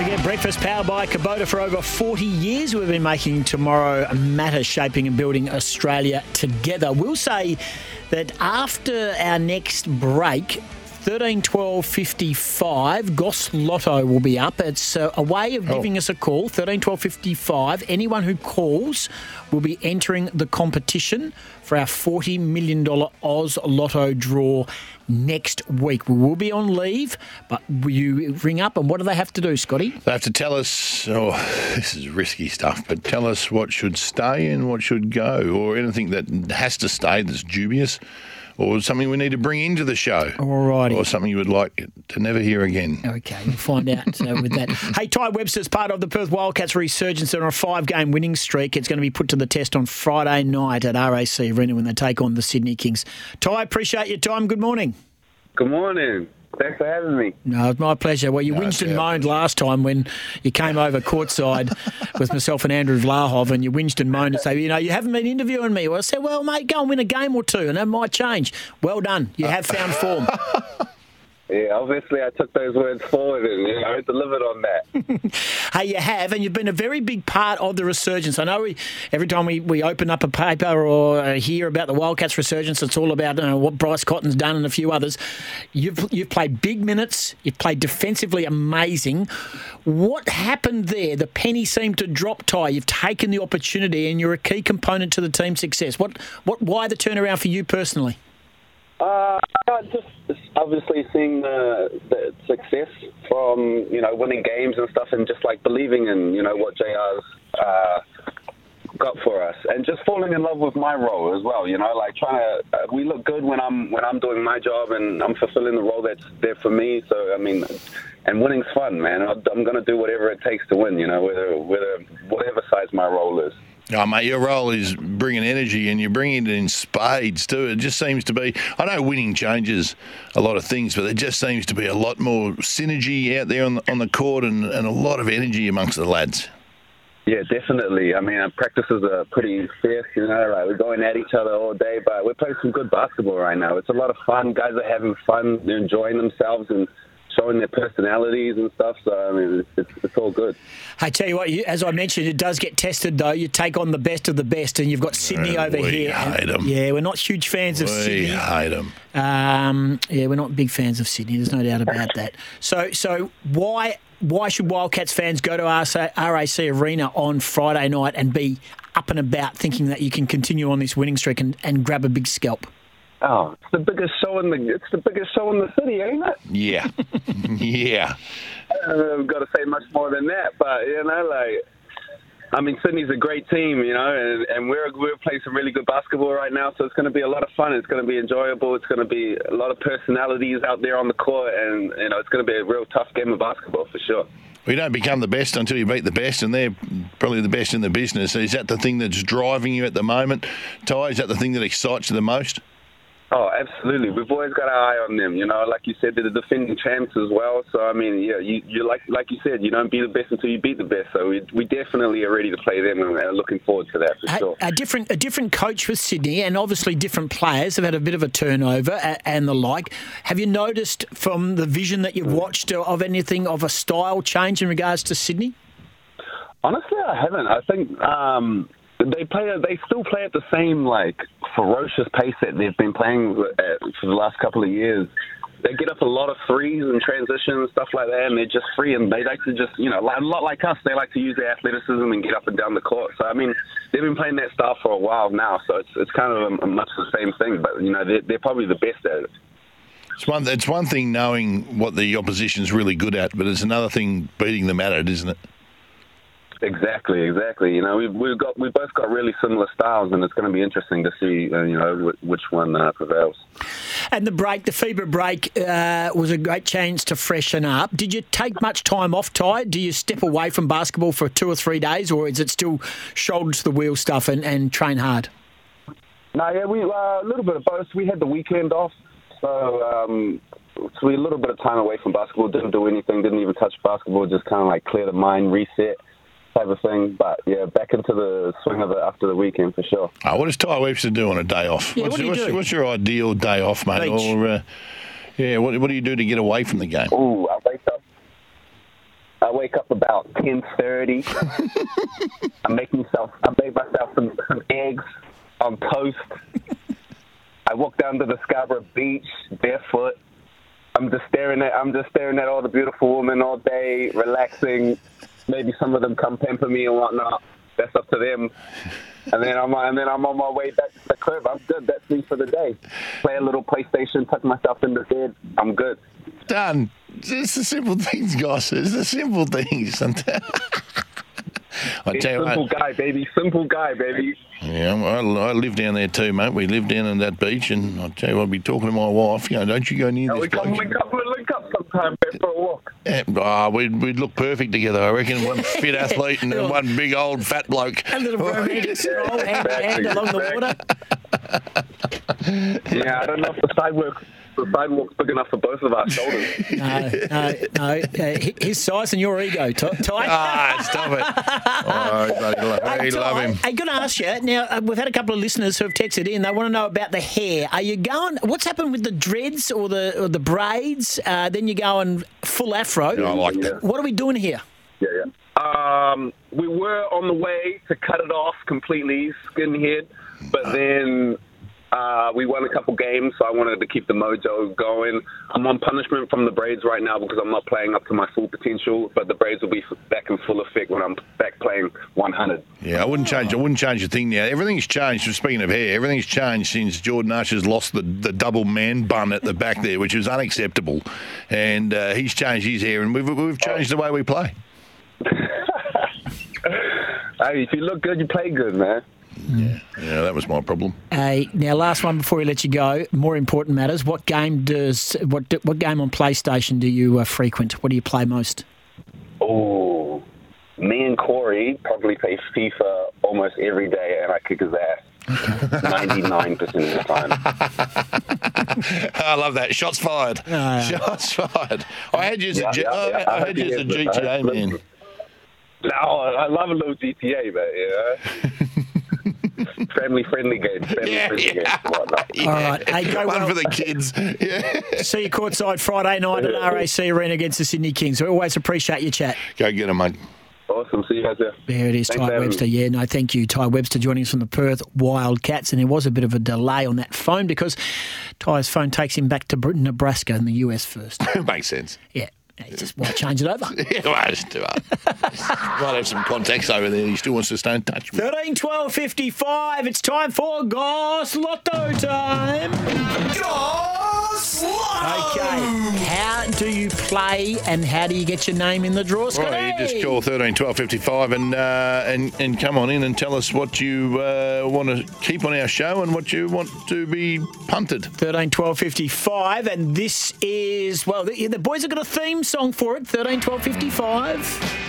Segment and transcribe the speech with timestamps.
[0.00, 2.74] Forget, breakfast powered by Kubota for over 40 years.
[2.74, 6.90] We've been making tomorrow matter, shaping and building Australia together.
[6.90, 7.58] We'll say
[8.08, 10.62] that after our next break,
[11.02, 13.16] 13 12 55.
[13.16, 14.60] Goss Lotto will be up.
[14.60, 16.50] It's uh, a way of giving us a call.
[16.50, 17.84] 13 12 55.
[17.88, 19.08] Anyone who calls
[19.50, 22.86] will be entering the competition for our $40 million
[23.22, 24.66] Oz Lotto draw
[25.08, 26.06] next week.
[26.06, 27.16] We will be on leave,
[27.48, 29.90] but you ring up and what do they have to do, Scotty?
[29.90, 31.30] They have to tell us, oh,
[31.76, 35.78] this is risky stuff, but tell us what should stay and what should go, or
[35.78, 37.98] anything that has to stay that's dubious
[38.60, 40.32] or something we need to bring into the show.
[40.38, 40.94] All righty.
[40.94, 43.00] Or something you would like to never hear again.
[43.04, 44.70] Okay, we'll find out uh, with that.
[45.00, 47.30] Hey, Tai Webster's part of the Perth Wildcats resurgence.
[47.30, 48.76] They're on a five game winning streak.
[48.76, 51.84] It's going to be put to the test on Friday night at RAC Arena when
[51.84, 53.04] they take on the Sydney Kings.
[53.40, 54.46] Tai, appreciate your time.
[54.46, 54.94] Good morning.
[55.56, 56.28] Good morning.
[56.58, 57.32] Thanks for having me.
[57.44, 58.32] No, it's my pleasure.
[58.32, 60.06] Well, you No, whinged and moaned last time when
[60.42, 61.72] you came over courtside
[62.18, 64.90] with myself and Andrew Vlahov, and you whinged and moaned and say, you know, you
[64.90, 65.86] haven't been interviewing me.
[65.88, 68.10] Well, I said, well, mate, go and win a game or two, and that might
[68.12, 68.52] change.
[68.82, 69.30] Well done.
[69.36, 70.26] You have found form.
[71.50, 75.30] Yeah, obviously I took those words forward and you know delivered on that.
[75.72, 78.40] Hey, you have, and you've been a very big part of the resurgence.
[78.40, 78.76] I know we,
[79.12, 82.82] every time we, we open up a paper or uh, hear about the Wildcats resurgence,
[82.82, 85.16] it's all about uh, what Bryce Cotton's done and a few others.
[85.72, 89.28] You've, you've played big minutes, you've played defensively amazing.
[89.84, 91.14] What happened there?
[91.14, 92.70] The penny seemed to drop, Tai.
[92.70, 96.00] You've taken the opportunity and you're a key component to the team's success.
[96.00, 98.18] What, what, why the turnaround for you personally?
[99.00, 99.38] Uh,
[99.92, 100.06] just
[100.56, 102.88] obviously seeing the, the success
[103.28, 106.74] from you know winning games and stuff, and just like believing in you know what
[106.76, 107.24] JR's
[107.58, 107.98] uh,
[108.98, 111.66] got for us, and just falling in love with my role as well.
[111.66, 114.58] You know, like trying to uh, we look good when I'm when I'm doing my
[114.58, 117.02] job and I'm fulfilling the role that's there for me.
[117.08, 117.64] So I mean,
[118.26, 119.22] and winning's fun, man.
[119.22, 120.98] I'm going to do whatever it takes to win.
[120.98, 123.54] You know, whether whether whatever size my role is.
[123.92, 127.66] Oh, mate, your role is bringing energy and you're bringing it in spades too.
[127.68, 129.96] It just seems to be, I know winning changes
[130.36, 133.48] a lot of things, but there just seems to be a lot more synergy out
[133.48, 136.48] there on the, on the court and, and a lot of energy amongst the lads.
[137.26, 138.14] Yeah, definitely.
[138.14, 141.54] I mean, our practices are pretty fierce, you know, like we're going at each other
[141.54, 143.76] all day, but we're playing some good basketball right now.
[143.76, 144.52] It's a lot of fun.
[144.52, 145.60] Guys are having fun.
[145.64, 146.88] They're enjoying themselves and
[147.40, 148.96] showing their personalities and stuff.
[149.04, 150.56] So, I mean, it's, it's, it's all good.
[151.00, 153.32] I tell you what, you, as I mentioned, it does get tested though.
[153.32, 156.12] You take on the best of the best, and you've got Sydney over we here.
[156.14, 156.66] and- hate 'em.
[156.66, 158.20] Yeah, we're not huge fans of Sydney.
[158.20, 158.36] We Sydney.
[158.42, 158.92] hate them.
[159.14, 161.36] Um, yeah, we're not big fans of Sydney.
[161.36, 162.34] There's no doubt about that.
[162.60, 168.12] So, so why why should Wildcats fans go to RAC, RAC Arena on Friday night
[168.16, 168.58] and be
[168.94, 172.04] up and about, thinking that you can continue on this winning streak and, and grab
[172.04, 172.66] a big scalp?
[173.22, 176.24] Oh, it's the biggest show in the it's the biggest show in the city, ain't
[176.24, 176.36] it?
[176.50, 176.88] Yeah.
[177.58, 178.14] yeah.
[178.86, 181.64] I've got to say much more than that, but you know, like.
[182.52, 185.70] I mean, Sydney's a great team, you know, and, and we're we're playing some really
[185.70, 186.72] good basketball right now.
[186.76, 187.72] So it's going to be a lot of fun.
[187.72, 188.74] It's going to be enjoyable.
[188.74, 192.08] It's going to be a lot of personalities out there on the court, and you
[192.08, 194.26] know, it's going to be a real tough game of basketball for sure.
[194.66, 196.74] We don't become the best until you beat the best, and they're
[197.20, 198.34] probably the best in the business.
[198.34, 200.44] Is that the thing that's driving you at the moment,
[200.86, 201.10] Tai?
[201.10, 202.58] Is that the thing that excites you the most?
[203.32, 204.10] Oh, absolutely.
[204.10, 205.36] We've always got our eye on them.
[205.36, 207.62] You know, like you said, they're the defending champs as well.
[207.70, 210.32] So I mean, yeah, you, you like like you said, you don't beat the best
[210.32, 211.10] until you beat the best.
[211.12, 214.16] So we, we definitely are ready to play them, and are looking forward to that
[214.20, 214.56] for A, sure.
[214.60, 218.14] a different a different coach with Sydney, and obviously different players have had a bit
[218.14, 219.94] of a turnover a- and the like.
[220.24, 224.60] Have you noticed from the vision that you've watched of anything of a style change
[224.60, 225.54] in regards to Sydney?
[226.64, 227.46] Honestly, I haven't.
[227.46, 228.68] I think um,
[229.16, 229.50] they play.
[229.62, 231.16] They still play at the same like
[231.56, 235.08] ferocious pace that they've been playing at for the last couple of years.
[235.62, 238.66] they get up a lot of threes and transitions stuff like that, and they're just
[238.76, 240.76] free and they like to just you know a lot like us.
[240.84, 243.12] They like to use their athleticism and get up and down the court.
[243.18, 243.54] So I mean,
[243.92, 246.64] they've been playing that style for a while now, so it's it's kind of a,
[246.64, 247.62] a much the same thing.
[247.62, 249.30] But you know, they're, they're probably the best at it.
[250.14, 250.46] It's one.
[250.46, 254.66] It's one thing knowing what the opposition's really good at, but it's another thing beating
[254.66, 255.38] them at it, isn't it?
[256.62, 257.74] Exactly, exactly.
[257.74, 260.52] You know, we've we've got we both got really similar styles, and it's going to
[260.52, 263.36] be interesting to see uh, you know wh- which one uh, prevails.
[264.10, 267.96] And the break, the FIBA break, uh, was a great chance to freshen up.
[267.96, 269.64] Did you take much time off, Tai?
[269.64, 272.78] Do you step away from basketball for two or three days, or is it still
[273.14, 275.30] shoulder to the wheel stuff and, and train hard?
[276.34, 277.86] No, yeah, we uh, a little bit of both.
[277.94, 278.92] We had the weekend off,
[279.40, 280.42] so um,
[280.76, 282.48] so we had a little bit of time away from basketball.
[282.48, 283.22] Didn't do anything.
[283.22, 284.26] Didn't even touch basketball.
[284.26, 285.96] Just kind of like clear the mind, reset
[286.54, 287.16] type of thing.
[287.18, 290.10] But yeah, back into the swing of it after the weekend for sure.
[290.24, 291.96] Oh, what does Tai Webster do on a day off?
[291.96, 292.54] Yeah, what's, what do you what's, do?
[292.54, 294.02] what's your ideal day off, mate?
[294.02, 294.20] Beach.
[294.20, 294.62] Or uh,
[295.36, 297.08] yeah, what, what do you do to get away from the game?
[297.12, 298.02] Ooh, I wake up.
[299.42, 301.24] I wake up about ten thirty.
[302.64, 303.30] I make myself.
[303.42, 305.04] I make myself some, some eggs
[305.60, 306.18] on toast.
[307.66, 309.26] I walk down to the Scarborough Beach
[309.62, 310.18] barefoot.
[310.96, 311.72] I'm just staring at.
[311.72, 314.98] I'm just staring at all the beautiful women all day, relaxing.
[315.48, 317.42] Maybe some of them come pamper me and whatnot.
[317.76, 318.50] That's up to them.
[319.32, 321.46] And then I'm and then I'm on my way back to the crib.
[321.46, 321.86] I'm good.
[321.86, 322.74] That's me for the day.
[323.20, 325.36] Play a little PlayStation, tuck myself in the bed.
[325.58, 325.98] I'm good.
[326.46, 326.90] Done.
[327.18, 328.72] It's the simple things, guys.
[328.72, 330.00] It's the simple things.
[332.06, 333.28] I tell you Simple what, guy, baby.
[333.34, 334.36] Simple guy, baby.
[334.62, 336.52] yeah, I, I live down there too, mate.
[336.52, 339.06] We live down in that beach, and I tell you I'd be talking to my
[339.08, 339.50] wife.
[339.50, 340.78] You know, don't you go near Oh, this we come bloke.
[340.78, 340.94] link
[341.94, 342.94] up, we'll link up sometime babe, for a walk.
[343.06, 345.44] Yeah, oh, we'd, we'd look perfect together, I reckon.
[345.44, 348.02] One fit athlete and then one big old fat bloke.
[348.12, 350.74] A little romantic stroll hand in hand along the water.
[352.90, 354.24] Yeah, I don't know if the sidewalk
[354.64, 356.46] the sidewalk's big enough for both of our shoulders.
[356.70, 358.02] No, no, no.
[358.18, 359.88] Uh, his size and your ego, Tai.
[359.90, 360.26] Tai.
[360.28, 361.24] Ah, stop it.
[361.86, 363.58] Oh, bloody lo- Hey, love him.
[363.64, 364.64] I'm going to ask you now.
[364.70, 366.42] Uh, we've had a couple of listeners who have texted in.
[366.42, 367.68] They want to know about the hair.
[367.72, 368.38] Are you going?
[368.42, 371.18] What's happened with the dreads or the or the braids?
[371.26, 373.12] Uh, then you're going full afro.
[373.12, 373.82] Yeah, I like that.
[373.82, 374.60] What are we doing here?
[375.00, 376.12] Yeah, yeah.
[376.12, 380.06] Um, we were on the way to cut it off completely, skinhead,
[380.50, 381.36] but then
[381.92, 385.20] uh, we won a couple games, so I wanted to keep the mojo going.
[385.50, 388.28] I'm on punishment from the braids right now because I'm not playing up to my
[388.34, 391.90] full potential, but the braids will be back in full effect when I'm back playing
[392.14, 392.62] 100.
[392.80, 393.52] Yeah, I wouldn't change.
[393.52, 394.44] I wouldn't change a thing now.
[394.44, 395.34] Everything's changed.
[395.34, 399.42] Speaking of hair, everything's changed since Jordan Usher's lost the, the double man bun at
[399.42, 401.02] the back there, which was unacceptable,
[401.50, 404.54] and uh, he's changed his hair, and we've we've changed the way we play.
[407.42, 409.02] Hey, if you look good, you play good, man.
[409.48, 410.92] Yeah, yeah, that was my problem.
[411.12, 413.04] Uh, now, last one before we let you go.
[413.12, 414.04] More important matters.
[414.04, 417.82] What game does what what game on PlayStation do you uh, frequent?
[417.82, 418.64] What do you play most?
[419.40, 420.22] Oh,
[420.78, 425.02] me and Corey probably play FIFA almost every day, and I kick his ass.
[425.82, 427.30] Ninety-nine percent of the time.
[429.14, 429.74] I love that.
[429.74, 430.40] Shots fired.
[430.46, 430.80] yeah.
[430.82, 431.84] Shots fired.
[432.12, 433.24] I had you as a, Yeah, G- yeah, I- yeah.
[433.30, 434.06] I had you as a I had
[434.44, 434.78] GTA man.
[435.82, 437.68] No, I love a little GTA, man.
[437.74, 438.66] You know,
[439.94, 442.30] family-friendly games, family-friendly Yeah, games, and whatnot.
[442.40, 442.88] All right.
[442.88, 443.48] Hey, go One well.
[443.48, 444.12] for the kids.
[444.40, 445.02] Yeah.
[445.02, 448.20] See you courtside Friday night at RAC Arena against the Sydney Kings.
[448.20, 449.36] We always appreciate your chat.
[449.56, 450.14] Go get him, mate.
[450.68, 451.04] Awesome.
[451.08, 451.52] See you guys there.
[451.66, 452.64] There it is, Thanks Tai Webster.
[452.64, 455.72] Yeah, no, thank you, Tai Webster, joining us from the Perth Wildcats.
[455.72, 457.76] And there was a bit of a delay on that phone because
[458.38, 461.22] Tai's phone takes him back to Br- Nebraska in the US first.
[461.44, 461.98] Makes sense.
[462.12, 462.28] Yeah,
[462.64, 463.66] he just want to change it over.
[463.90, 464.82] Yeah, well, it's too hard.
[465.80, 467.06] Might have some contacts over there.
[467.06, 468.20] He still wants to stay in touch with.
[468.20, 469.86] 13, 12, 55.
[469.86, 472.72] It's time for Goss Lotto time.
[472.72, 473.99] Okay, how
[476.52, 479.24] do you play and how do you get your name in the draw?
[479.24, 479.66] Right, Scotty?
[479.66, 483.34] you just call 13 12 55 and, uh, and, and come on in and tell
[483.34, 487.06] us what you uh, want to keep on our show and what you want to
[487.06, 487.38] be
[487.68, 488.04] punted.
[488.06, 489.66] 13, 12, 55.
[489.66, 493.06] And this is, well, the, the boys have got a theme song for it.
[493.06, 494.86] 13, 12, 55.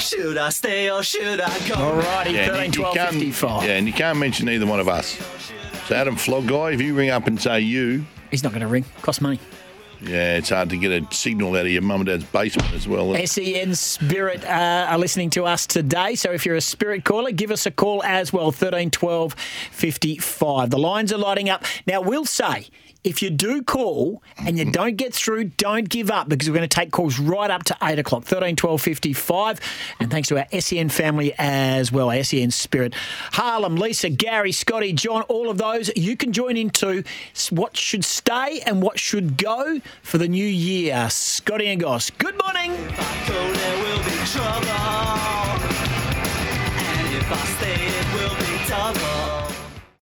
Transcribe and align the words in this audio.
Should 0.00 0.38
I 0.38 0.48
stay 0.50 0.90
or 0.90 1.02
should 1.02 1.40
I 1.40 1.48
go? 1.68 1.74
Alrighty, 1.74 2.32
Yeah, 2.32 2.46
13, 2.46 2.64
and 2.64 2.76
you, 2.76 2.86
you 2.86 2.92
12, 2.92 3.08
55. 3.10 3.64
yeah, 3.64 3.76
and 3.76 3.86
you 3.86 3.92
can't 3.92 4.18
mention 4.18 4.48
either 4.48 4.64
one 4.66 4.80
of 4.80 4.88
us. 4.88 5.18
Adam 5.90 6.16
Flog 6.16 6.46
Guy, 6.46 6.72
if 6.72 6.80
you 6.80 6.94
ring 6.94 7.10
up 7.10 7.26
and 7.26 7.40
say 7.40 7.60
you, 7.60 8.04
He's 8.30 8.42
not 8.42 8.52
going 8.52 8.60
to 8.60 8.68
ring. 8.68 8.84
Cost 9.00 9.22
money. 9.22 9.40
Yeah, 10.00 10.36
it's 10.36 10.50
hard 10.50 10.70
to 10.70 10.76
get 10.76 10.92
a 10.92 11.14
signal 11.14 11.56
out 11.56 11.66
of 11.66 11.72
your 11.72 11.82
mum 11.82 12.02
and 12.02 12.06
dad's 12.06 12.24
basement 12.24 12.72
as 12.72 12.86
well. 12.86 13.14
SEN 13.26 13.74
Spirit 13.74 14.44
uh, 14.44 14.86
are 14.88 14.98
listening 14.98 15.30
to 15.30 15.44
us 15.44 15.66
today. 15.66 16.14
So 16.14 16.30
if 16.30 16.46
you're 16.46 16.56
a 16.56 16.60
Spirit 16.60 17.04
caller, 17.04 17.32
give 17.32 17.50
us 17.50 17.66
a 17.66 17.70
call 17.70 18.02
as 18.04 18.32
well, 18.32 18.52
13 18.52 18.90
12 18.90 19.34
55. 19.34 20.70
The 20.70 20.78
lines 20.78 21.12
are 21.12 21.18
lighting 21.18 21.50
up. 21.50 21.64
Now, 21.86 22.00
we'll 22.00 22.26
say, 22.26 22.68
if 23.04 23.22
you 23.22 23.30
do 23.30 23.62
call 23.62 24.22
and 24.36 24.58
you 24.58 24.70
don't 24.70 24.96
get 24.96 25.14
through, 25.14 25.44
don't 25.44 25.88
give 25.88 26.10
up 26.10 26.28
because 26.28 26.48
we're 26.48 26.56
going 26.56 26.68
to 26.68 26.74
take 26.74 26.90
calls 26.90 27.18
right 27.18 27.50
up 27.50 27.64
to 27.64 27.76
8 27.82 27.98
o'clock, 27.98 28.24
13 28.24 28.56
12 28.56 28.82
55. 28.82 29.60
And 30.00 30.10
thanks 30.10 30.28
to 30.28 30.38
our 30.38 30.60
SEN 30.60 30.88
family 30.88 31.32
as 31.38 31.92
well, 31.92 32.10
our 32.10 32.22
SEN 32.22 32.50
Spirit. 32.50 32.94
Harlem, 33.32 33.76
Lisa, 33.76 34.10
Gary, 34.10 34.52
Scotty, 34.52 34.92
John, 34.92 35.22
all 35.22 35.48
of 35.48 35.58
those, 35.58 35.90
you 35.96 36.16
can 36.16 36.32
join 36.32 36.56
into 36.56 37.04
what 37.50 37.76
should 37.76 38.04
stay 38.04 38.60
and 38.66 38.82
what 38.82 38.98
should 38.98 39.36
go 39.36 39.80
for 40.02 40.18
the 40.18 40.28
new 40.28 40.46
year. 40.46 41.08
Scotty 41.10 41.66
and 41.68 41.80
Goss, 41.80 42.10
good 42.10 42.36
morning. 42.42 42.72
If 47.10 47.32
I 47.32 47.36
stay, 47.56 47.74
it 47.74 48.06
will 48.14 48.36
be 48.36 48.68
double. 48.68 49.17